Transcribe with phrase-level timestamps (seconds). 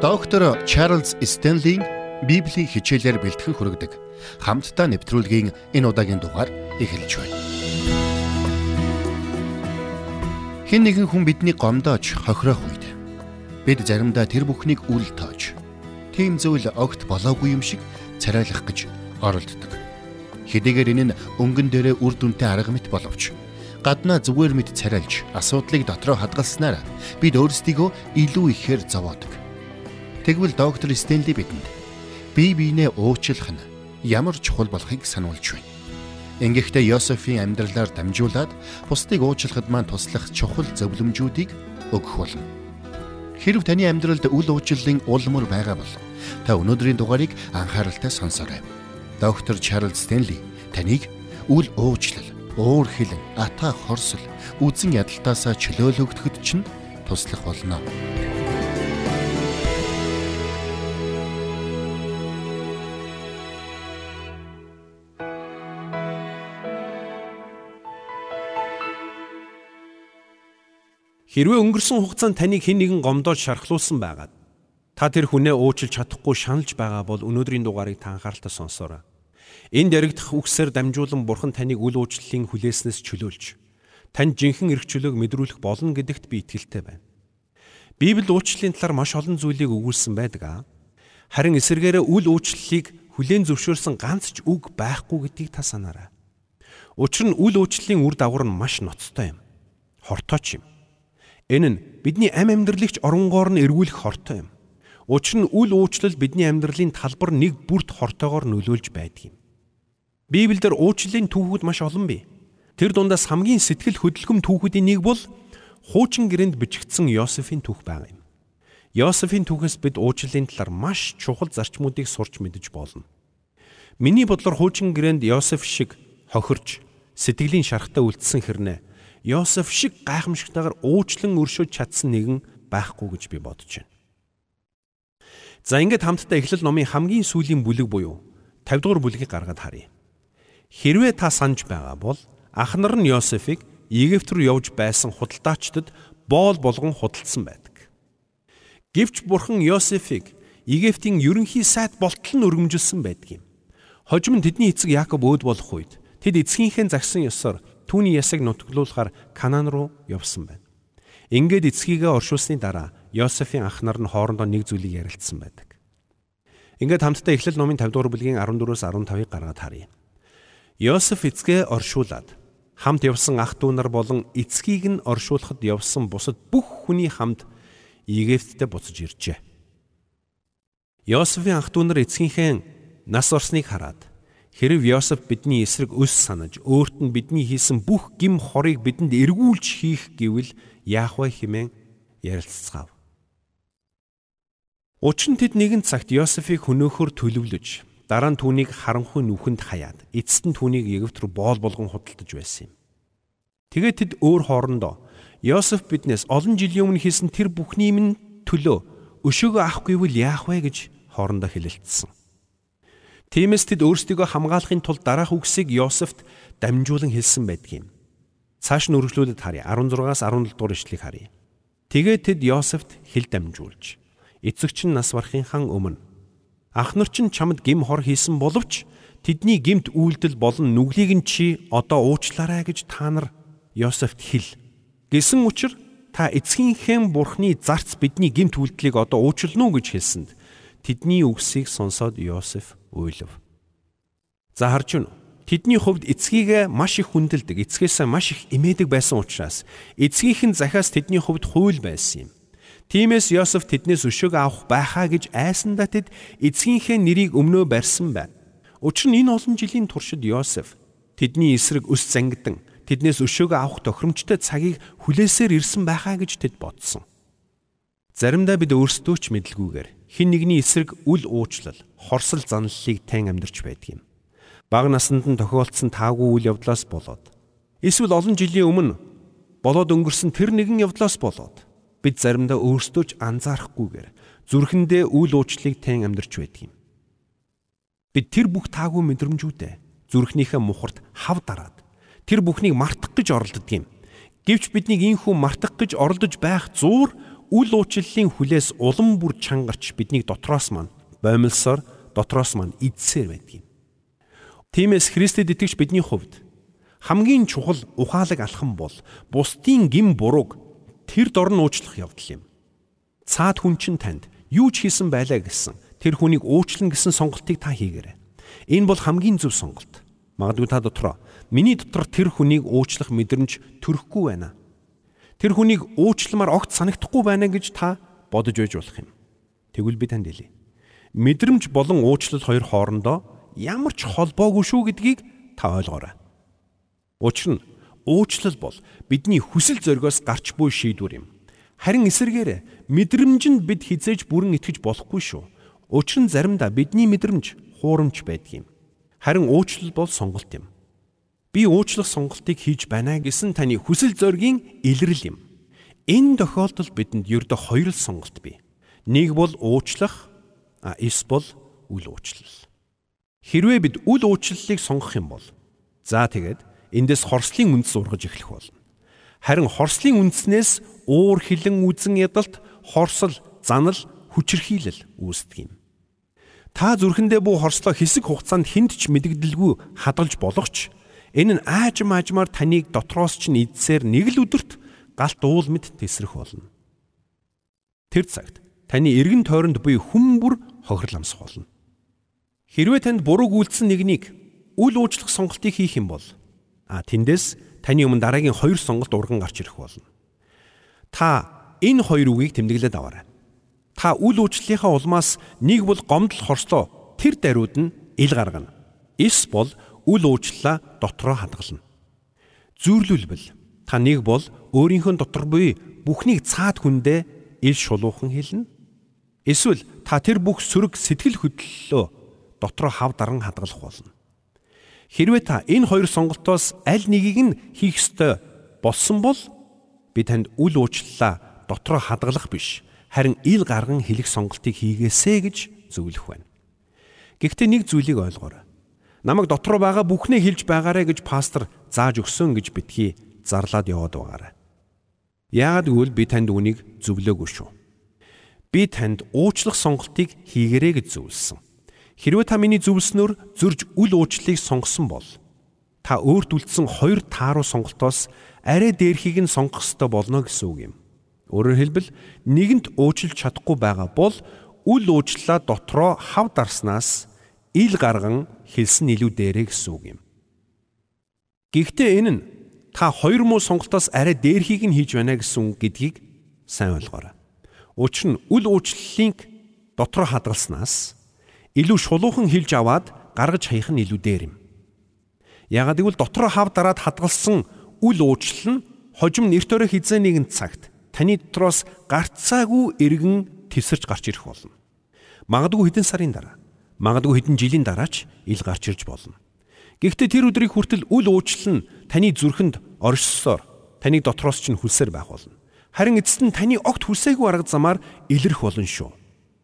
[0.00, 1.82] Доктор Чарлз Стенлийн
[2.22, 3.98] Библийн хичээлээр бэлтгэн хүргэдэг
[4.38, 6.46] хамтдаа нэвтрүүлгийн энэ удаагийн дугаар
[6.78, 7.34] эхэлж байна.
[10.70, 12.84] Хэн нэгэн хүн бидний гомдоож хохирох үед
[13.66, 15.58] бид заримдаа тэр бүхнийг үл тоож
[16.14, 17.82] тийм зүйл огт болоогүй юм шиг
[18.22, 18.86] царайлах гэж
[19.18, 19.72] оролддог.
[20.46, 23.34] Хэдийгээр энэ нь өнгөн дээрээ үр дүнтэй арга мэт боловч
[23.82, 26.78] гаднаа зүгээр мэд царайлж асуудлыг дотроо хадгалснаар
[27.18, 29.37] бид өөрсдийгөө илүү ихээр зовоодог.
[30.24, 31.66] Тэгвэл доктор Стенли бидэнд
[32.34, 33.62] бие биенээ уучлах нь
[34.04, 35.66] ямар чухал болохыг сануулж байна.
[36.38, 38.50] Ингэхдээ Йосефийн амьдралаар дамжуулаад
[38.88, 41.50] бусдыг уучлахад маань туслах чухал зөвлөмжүүдийг
[41.90, 42.44] өгөх болно.
[43.42, 45.94] Хэрв таны амьдралд үл уучлалын улмөр байгаа бол
[46.46, 48.62] та өнөөдрийн дугаарыг анхааралтай сонсоорой.
[49.18, 50.38] Доктор Чарлз Стенли
[50.70, 51.10] таныг
[51.50, 52.26] үл уучлал
[52.58, 54.22] уур хилэн, ата хорсол,
[54.58, 56.66] үзэн ядалтаасаа чөлөөлөгдөхөд чинь
[57.06, 57.78] туслах болно.
[71.38, 74.34] Хэрвээ өнгөрсөн хугацаанд таныг хэн нэгэн гомдоод шархлуулсан байгаад
[74.98, 79.06] та тэр хүнээ уучлж чадахгүй шаналж байгаа бол өнөөдрийн дугаарыг та анхааралтай сонсоорой.
[79.70, 83.54] Энд яригдах үгсээр дамжуулан Бурхан таныг үл уучлалын хүлээснээс чөлөөлж
[84.10, 87.06] танд жинхэнэ эрх чөлөөг мэдрүүлэх болно гэдэгт би итгэлтэй байна.
[88.02, 90.66] Библиэд уучлалын талаар маш олон зүйлийг өгүүлсэн байдаг аа.
[91.30, 96.10] Харин эсэргээрээ үл уучлалыг хүлээн зөвшөөрсөн ганц ч үг байхгүй гэдгийг та санаарай.
[96.98, 99.38] Учир нь үл уучлалын үр дагавар нь маш ноцтой юм.
[100.02, 100.66] Хортой ч юм.
[101.48, 104.48] Энэ нь бидний амь амьдралыг ч оронгоор нь эргүүлэх хортой юм.
[105.08, 109.34] Учир нь үл уучлал бидний амьдралын талбар нэг бүрт хортойгоор нөлөөлж байдаг юм.
[110.28, 112.28] Библиэлд уучлалын түүхүүд маш олон бий.
[112.76, 115.16] Тэр дундаас хамгийн сэтгэл хөдлөм түүхүүдийн нэг бол
[115.88, 118.20] хуучин гэрээнд бичигдсэн Йосефийн түүх байгаа юм.
[118.92, 123.08] Йосефийн түүхээс бид уучлалын талаар маш чухал зарчмуудыг сурч мэдэж болно.
[123.96, 125.96] Миний бодлоор хуучин гэрээнд Йосеф шиг
[126.28, 126.84] хохирч
[127.16, 128.84] сэтгэлийн шарахтай үлдсэн хэрнээ
[129.28, 132.38] Йосеф шиг гайхамшигтайгаар уучлан өршөөж чадсан нэгэн
[132.72, 133.92] байхгүй гэж би бодож байна.
[135.60, 138.24] За ингээд хамтдаа эхлэл номын хамгийн сүүлийн бүлэг буюу
[138.64, 139.92] 50 дугаар бүлгийг гаргаад харъя.
[140.72, 142.16] Хэрвээ та санаж байгаа бол
[142.56, 143.60] ах нар нь Йосефийг
[143.92, 145.92] Египт рүү явж байсан худалдаачдад
[146.24, 147.92] боол болгон худалдсан байдаг.
[148.96, 150.32] Гэвч бурхан Йосефийг
[150.64, 153.42] Египтийн ерөнхий сайд болтол нь өргөмжилсөн байдаг юм.
[154.08, 159.10] Хожим нь тэдний эцэг Яаков өөд болох үед тэд эцгийнхээ загсан ёсоор түүний ясыг нутглуулахаар
[159.32, 160.64] Канаан руу явсан байна.
[161.32, 165.80] Ингээд эцгийгээ оршуулсны дараа Йосефийн ах нар нь хоорондоо нэг зүйлийг ярилцсан байдаг.
[166.78, 169.88] Ингээд хамтдаа эхлэл номын 50 дугаар бүлгийн 14-өөс 15-ыг гаргаад харъя.
[170.78, 172.38] Йосеф эцгээ оршуулад
[172.78, 177.42] хамт явсан ах дүү нар болон эцгийг нь оршуулахад явсан бусад бүх хүний хамт
[178.06, 179.36] Египттэй буцаж иржээ.
[181.08, 182.62] Йосефийн ах дүү нар эцгийнхээ
[183.10, 184.06] нас орсныг хараад
[184.58, 189.66] хэрв Йосеф бидний эсрэг өс санаж өөрт нь бидний хийсэн бүх гим хорыг бидэнд эргүүлж
[189.78, 190.50] хийх гэвэл
[190.82, 191.70] яах вэ хэмээн
[192.26, 192.90] ярилцгаав.
[194.98, 200.48] Учир нь тэд нэгэн цагт Йосефийг хөнөөхөр төлөвлөж Дараа нь түүнийг харанхуй нүхэнд хаяад эцэст
[200.48, 202.74] нь түүнийг Египт рүү боол болгон худалдаж байсан юм.
[203.68, 204.96] Тэгээд тэд өөр хоорондоо
[205.44, 208.16] Йосеф биднээс олон жилийн өмнө хийсэн тэр бүхний минь
[208.48, 212.08] төлөө өшөөгөө авах гэвэл яах вэ гэж хоорондоо хэлэлцсэн.
[213.28, 216.24] Тиймээс тэд өөрсдийгөө хамгаалахын тулд дараах үгсийг Йосефт
[216.64, 217.86] дамжуулан хэлсэн байдаг юм.
[218.64, 219.68] Цааш нь үргэлжлүүлээд харъя.
[219.68, 221.28] 16-аас 17 дугаар ишлэгийг харъя.
[221.92, 224.00] Тэгээд тэд Йосефт хэл дамжуулж
[224.42, 226.00] эцэгч нь нас барахынхан өмнө
[226.72, 228.86] Ах нар чинь чамд гим хор хийсэн боловч
[229.26, 233.32] тэдний гимт үйлдэл болон нүглийг нь чи одоо уучлаарай гэж та нар
[233.74, 234.46] Йосефт хэл.
[235.10, 235.74] Гэсэн учраас
[236.14, 240.30] та эцгийнхээ бурхны зарц бидний гимт үйлдлийг одоо уучлана уу гэж хэлсэнд
[240.82, 243.28] тэдний үгсийг сонсоод Йосеф уйлв.
[244.54, 245.10] За харж байна.
[245.48, 249.64] Тэдний хувьд эцгийгээ маш их хүндэлдэг, эцгээс маш их имээдэг байсан учраас
[249.96, 252.30] эцгийнхэн захиас тэдний хувьд хууль байсан юм.
[252.92, 258.36] Тиймээс Йосеф тэднээс өшөөг авах байхаа гэж айсандаа тэд эцгийнхээ нэрийг өмнөө барьсан байна.
[258.84, 260.76] Учир нь энэ олон жилийн туршид Йосеф
[261.16, 267.08] тэдний эсрэг өс зангидан тэднээс өшөөг авах тохиромжтой цагийг хүлээсээр ирсэн байхаа гэж тэд бодсон.
[268.16, 274.00] Заримдаа бид өөрсдөө ч мэдлгүйгээр хин нэгний эсрэг үл уучлал, хорсол занлалыг тань амьдарч байдаг
[274.00, 274.00] юм.
[274.72, 277.32] Бага наснд нь тохиолдсон таагүй үйл явдлаас болоод
[277.80, 278.96] эсвэл олон жилийн өмнө
[279.64, 281.64] болоод өнгөрсөн тэр нэгэн явдлаас болоод
[282.04, 284.08] бид заримдаа өөрсдөө ч анзаарахгүйгээр
[284.48, 286.72] зүрхэндээ үйл уучлалыг тэн амьдарч байдаг юм.
[288.12, 289.72] Бид тэр бүх таагүй мэдрэмжүүдээ
[290.08, 291.76] зүрхнийхээ мухарт хав дараад
[292.24, 293.84] тэр бүхнийг мартах гэж оролддог юм.
[294.48, 297.12] Гэвч биднийг ийхүү мартах гэж оролдож байх зуур
[297.48, 300.92] үл уучлалын хүлээс улам бүр чангарч биднийг дотроос маань
[301.24, 301.80] боомлсоор
[302.12, 303.64] дотроос маань идсээр байдаг юм.
[304.72, 306.44] Тиймээс Христэд итгэж бидний хувьд
[307.00, 308.92] хамгийн чухал ухаалаг алхам бол
[309.32, 310.60] бусдын гим бурууг
[311.08, 312.42] тэр дор нь уучлах явдал юм.
[313.24, 317.72] Цаад хүн чинь танд юу ч хийсэн байлаа гэсэн тэр хүнийг уучлна гэсэн сонголтыг та
[317.72, 318.16] хийгээрэй.
[318.68, 320.04] Энэ бол хамгийн зөв сонголт.
[320.36, 321.16] Магадгүй та дотроо
[321.50, 324.57] миний дотор тэр хүнийг уучлах мэдрэмж төрөхгүй байна.
[325.38, 327.94] Тэр хүнийг уучлмаар огт санагдахгүй байна гэж та
[328.26, 329.08] бодож байж болох юм.
[329.70, 330.50] Тэгвэл би танд хэлье.
[331.14, 333.22] Мэдрэмж болон уучлал хоёр хоорондоо
[333.54, 335.22] ямар ч холбоогүй шүү гэдгийг
[335.54, 336.18] та ойлгоорой.
[337.22, 337.62] Учир нь
[338.02, 338.74] уучлал бол
[339.06, 341.30] бидний хүсэл зоригоос гарч буй шийдвэр юм.
[341.78, 345.46] Харин эсэргээр мэдрэмж нь бид хизээж бүрэн итгэж болохгүй шүү.
[345.86, 348.66] Учир нь заримдаа бидний мэдрэмж хуурамч байдаг юм.
[349.22, 350.66] Харин уучлал бол сонголт юм
[351.58, 355.36] би уучлах сонголтыг хийж байна гэсэн таны хүсэл зоригийн илрэл юм.
[356.06, 358.62] Энэ тохиолдолд бидэнд ердөө хоёр л сонголт бий.
[359.10, 360.30] Нэг бол уучлах,
[360.86, 361.42] а эс бол
[361.90, 362.54] үл уучлал.
[363.42, 365.42] Хэрвээ бид үл уучлалыг сонгох юм бол
[366.06, 366.62] за тэгээд
[366.94, 368.78] эндээс хорслын үндэс ургаж эхлэх болно.
[369.42, 370.78] Харин хорслын үндснээс
[371.10, 373.34] уур хилэн үзэн ядалт хорсол,
[373.66, 373.98] занал,
[374.30, 375.74] хүчирхийлэл үүсдэг юм.
[376.70, 380.94] Та зүрхэндээ буу хорслоо хэсэг хугацаанд хүнд ч мэдэгдэлгүй хадгалж болохч
[381.32, 384.80] Энэ нь аажим аажмаар таныг дотроос ч нийцсээр нэг л өдөрт
[385.18, 386.70] галт уул мэд тесрэх болно.
[388.08, 390.56] Тэр цагт таны эргэн тойронд буй хүмүүр
[390.88, 391.66] хохирол амсах болно.
[392.72, 394.32] Хэрвээ танд бурууг үйлдсэн нэгнийг
[394.80, 396.24] үл уучлах сонголтыг хийх юм бол
[396.88, 400.06] а тэндээс таны өмнө дараагийн хоёр сонголт урган гарч ирэх болно.
[401.12, 403.24] Та энэ хоёр үгийг тэмдэглээд аваарай.
[403.98, 408.72] Та үл уучлалынхаа улмаас нэг бол гомдол хорслоо тэр даруйд нь ил гаргана.
[409.18, 409.68] Эс бол
[410.08, 411.84] үл уучлалаа дотроо хадгална.
[412.80, 413.52] Зүйрлүүлбэл
[413.84, 414.40] та нэг бол
[414.72, 415.76] өөрийнхөө дотор буй
[416.08, 417.28] бүхнийг цаад хүндээ
[417.60, 418.64] ил шулуухан хэлнэ.
[419.44, 422.04] Эсвэл та тэр бүх сөрөг сэтгэл хөдлөлөө
[422.56, 424.12] дотроо хав даран хадгалах болно.
[425.12, 428.40] Хэрвээ та энэ хоёр сонголтоос аль нэгийг нь хийх ёстой
[428.80, 429.36] болсон бол
[430.16, 435.56] би танд үл уучлалаа дотроо хадгалах биш харин ил гарган хэлэх сонголтыг хийгээсэ гэж
[435.92, 436.44] зөвлөх байна.
[437.40, 438.67] Гэхдээ нэг зүйлийг ойлгоорой
[439.22, 444.52] намайг дотроо байгаа бүхнээ хэлж байгаарэ гэж пастор зааж өгсөн гэж битгий зарлаад яваад байгаарай.
[445.50, 447.68] Яагад гэвэл би танд үнийг зөвлөөгүй шүү.
[448.68, 451.58] Би танд уучлах сонголтыг хийгэрэй гэж зөвлөсөн.
[452.20, 455.24] Хэрвээ та миний зөвлснөөр зөрж үл уучлалыг сонгосон бол
[456.04, 458.28] та өөрт үлдсэн хоёр тааруу сонголтоос
[458.60, 460.94] арай дээрхийг нь сонгох ёстой болно гэсэн үг юм.
[461.48, 462.08] Өөрөөр хэлбэл
[462.44, 464.36] нэгэнт уучлж чадахгүй байгаа бол
[464.84, 467.28] үл уучлалаа дотроо хав дарснаас
[467.72, 470.20] ил гарган хэлсэн илүү дээрээ гэсэн үг юм.
[471.72, 472.40] Гэхдээ энэ нь
[472.92, 476.20] та хоёр муу сонголтоос арай дээрхийг нь хийж байна гэсэн үг гэдгийг
[476.68, 477.32] сайн ойлгоорой.
[477.96, 479.48] Учир нь үл уучлалыг
[479.96, 481.16] дотроо хадгалснаас
[481.72, 484.54] илүү шулуухан хэлж аваад гаргаж хаях нь илүү дээр юм.
[485.72, 487.64] Ягаад гэвэл дотроо хав дараад хадгалсан
[488.04, 488.84] үл уучлал нь
[489.16, 494.72] хожим нэртөөрэ хизээ нэгэн цагт таны дотроос гарцаагүй эргэн тесэрч гарч ирэх болно.
[495.50, 496.56] Магадгүй хэдэн сарын дараа
[496.98, 499.38] магадгүй хэдэн жилийн дараач ил гарч ирж болно.
[499.98, 503.62] Гэхдээ тэр өдрийг хүртэл үл уучлал нь таны зүрхэнд оршсоор
[503.98, 505.54] таныг дотроос ч хүлсээр байх болно.
[505.90, 507.98] Харин эцэст нь таны огт хүлсээгүй арга замаар
[508.30, 509.10] илэрх болно шүү.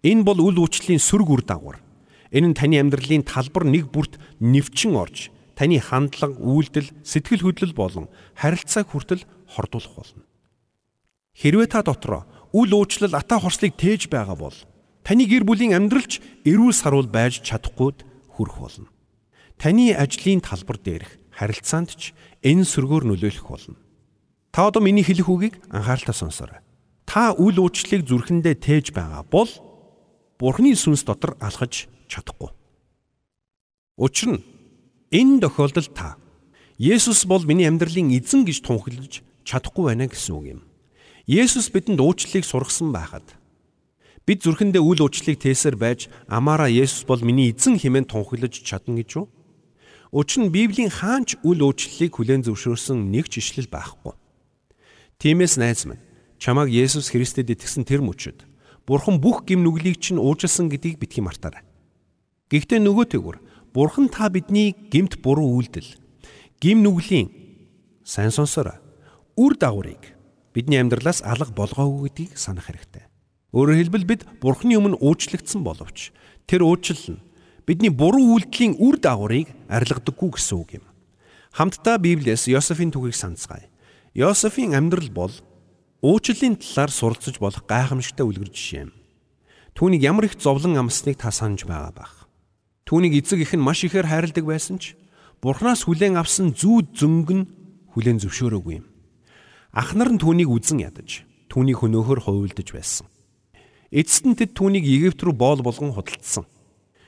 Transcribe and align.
Энэ 0.03 0.27
бол 0.27 0.43
үл 0.43 0.59
уучлалын 0.59 0.99
сөрөг 0.99 1.31
үр 1.31 1.43
дагавар. 1.47 1.79
Энэ 2.35 2.51
нь 2.51 2.59
таны 2.59 2.83
амьдралын 2.83 3.23
талбар 3.23 3.63
нэг 3.63 3.95
бүрт 3.95 4.19
нэвчин 4.43 4.99
орж 4.99 5.31
таны 5.55 5.79
хандлага, 5.79 6.35
үйлдэл, 6.35 6.91
сэтгэл 7.07 7.47
хөдлөл 7.47 7.75
болон 7.75 8.07
харилцааг 8.35 8.91
хүртэл 8.91 9.23
хордуулах 9.55 9.95
болно. 9.95 10.23
Хэрвээ 11.39 11.69
та 11.71 11.87
дотроо 11.87 12.27
үл 12.51 12.71
уучлал 12.75 13.15
ата 13.15 13.39
хорслыг 13.39 13.79
тээж 13.79 14.11
байгаа 14.11 14.35
бол 14.35 14.55
Таны 15.05 15.29
гэр 15.29 15.45
бүлийн 15.45 15.77
амьдралч 15.77 16.25
эрүүл 16.49 16.73
саруул 16.73 17.13
байж 17.13 17.45
чадахгүйд 17.45 18.09
хүрэх 18.33 18.57
болно. 18.57 18.89
Таны 19.61 19.93
ажлын 19.93 20.41
талбар 20.41 20.81
дээрх 20.81 21.21
харилцаанд 21.29 21.93
ч 21.93 22.17
энэ 22.41 22.65
сөргөөр 22.65 23.13
нөлөөлөх 23.13 23.45
болно. 23.45 23.77
Та 24.49 24.73
одоо 24.73 24.81
миний 24.81 25.05
хэлэх 25.05 25.29
үгийг 25.29 25.61
анхааралтай 25.69 26.17
сонсоорой. 26.17 26.65
Та 27.05 27.37
үл 27.37 27.61
уучлалыг 27.61 28.09
зүрхэндээ 28.09 28.57
тээж 28.65 28.97
байгаа 28.97 29.29
бол 29.29 29.53
Бурхны 30.41 30.73
сүнс 30.73 31.05
дотор 31.05 31.37
алхаж 31.37 31.87
чадахгүй. 32.09 32.49
Учир 34.01 34.41
нь 34.41 34.45
энэ 35.13 35.45
тохиолдолд 35.45 35.93
та 35.93 36.17
Есүс 36.81 37.29
бол 37.29 37.45
миний 37.45 37.69
амьдралын 37.69 38.11
эзэн 38.17 38.49
гэж 38.49 38.67
тунхаглаж 38.67 39.23
чадахгүй 39.45 39.85
байна 39.95 40.09
гэсэн 40.09 40.33
үг 40.35 40.45
юм. 40.59 40.61
Есүс 41.29 41.71
бидэнд 41.71 42.03
уучлалыг 42.03 42.43
сургасан 42.43 42.91
байхад 42.91 43.23
Бид 44.25 44.41
зүрхэндээ 44.41 44.81
үл 44.81 45.05
уучлалыг 45.05 45.37
тээсээр 45.37 45.77
байж 45.77 46.09
амаараа 46.33 46.73
Есүс 46.73 47.05
бол 47.05 47.21
миний 47.21 47.53
эзэн 47.53 47.77
хэмээн 47.77 48.09
тунхаглаж 48.09 48.57
чадна 48.65 48.97
гэж 49.05 49.21
юу? 49.21 49.29
Учир 50.17 50.49
нь 50.49 50.55
Библийн 50.55 50.89
хаанч 50.89 51.37
үл 51.45 51.61
уучлалыг 51.61 52.17
хүлээн 52.17 52.49
зөвшөөрсөн 52.49 53.13
нэг 53.13 53.29
ч 53.29 53.45
ишлэл 53.45 53.69
байхгүй. 53.69 54.17
Тиймээс 55.21 55.61
найз 55.61 55.85
минь 55.85 56.01
чамааг 56.41 56.73
Есүс 56.73 57.13
Христэд 57.13 57.53
итгэсэн 57.53 57.85
тэр 57.85 58.01
мөчөд 58.01 58.49
Бурхан 58.89 59.21
бүх 59.21 59.45
гим 59.45 59.61
нүглийг 59.61 60.01
чинь 60.01 60.17
уужилсан 60.17 60.73
гэдгийг 60.73 61.05
битгий 61.05 61.21
мартаарай. 61.21 61.61
Гэхдээ 62.49 62.81
нөгөөтэйгүр 62.81 63.37
Бурхан 63.77 64.09
та 64.09 64.33
бидний 64.33 64.73
гимт 64.89 65.21
буруу 65.21 65.53
үйлдэл 65.61 66.01
гим 66.65 66.81
нүглийн 66.81 67.29
сайн 68.09 68.33
сонсороо 68.33 68.81
үр 69.37 69.53
дагаврыг 69.61 70.17
бидний 70.57 70.81
амьдралаас 70.81 71.21
алга 71.21 71.53
болгоогүй 71.53 72.09
гэдгийг 72.09 72.41
санах 72.41 72.73
хэрэгтэй. 72.73 73.05
Өөрөөр 73.55 73.79
хэлбэл 73.87 74.03
бид 74.11 74.23
Бурхны 74.43 74.75
өмнө 74.75 74.99
уучлагдсан 74.99 75.63
боловч 75.63 76.11
тэр 76.51 76.67
уучлал 76.67 77.15
нь 77.15 77.23
бидний 77.63 77.95
буруу 77.95 78.35
үйлдэлийн 78.35 78.83
үр 78.83 78.99
дагаврыг 78.99 79.47
арилгадаггүй 79.71 80.31
гэсэн 80.35 80.59
үг 80.59 80.71
юм. 80.83 80.85
Хамтдаа 81.55 82.03
Библиэс 82.03 82.51
Йосефийн 82.51 82.91
түүхийг 82.91 83.15
санацгаая. 83.15 83.71
Йосефийн 84.19 84.75
амьдрал 84.75 85.07
бол 85.15 85.31
Уучлалын 86.03 86.59
талаар 86.59 86.91
суралцж 86.91 87.39
болох 87.39 87.63
гайхамшигтай 87.71 88.27
үлгэр 88.27 88.51
жишээ 88.51 88.91
юм. 88.91 88.93
Түүнийг 89.79 90.03
ямар 90.03 90.27
их 90.27 90.35
зовлон 90.35 90.75
амсныг 90.75 91.17
та 91.23 91.31
санаж 91.31 91.63
байгаа 91.63 91.95
бах. 91.95 92.27
Түүнийг 92.85 93.23
эцэг 93.23 93.39
их 93.39 93.55
нь 93.55 93.63
маш 93.63 93.87
ихээр 93.87 94.11
хайрладаг 94.11 94.45
байсан 94.45 94.83
ч 94.83 94.99
Бурханаас 95.39 95.87
хүлээн 95.87 96.19
авсан 96.19 96.53
зүүд 96.53 96.99
зөнгө 96.99 97.35
нь 97.39 97.49
хүлээн 97.95 98.19
зөвшөөрөөгүй 98.19 98.75
юм. 98.83 98.87
Ах 99.73 99.95
нар 99.95 100.11
нь 100.11 100.19
түүнийг 100.19 100.51
үзен 100.51 100.83
ядаж, 100.83 101.23
түүнийг 101.49 101.81
хөнөөхөр 101.81 102.21
хувилдаж 102.21 102.69
байсан. 102.75 103.07
Эцэст 103.95 104.27
нь 104.27 104.35
тэд 104.35 104.59
түүнийг 104.59 104.83
Египт 104.83 105.23
рүү 105.23 105.39
боол 105.39 105.63
болгон 105.63 105.95
худалдсан. 105.95 106.51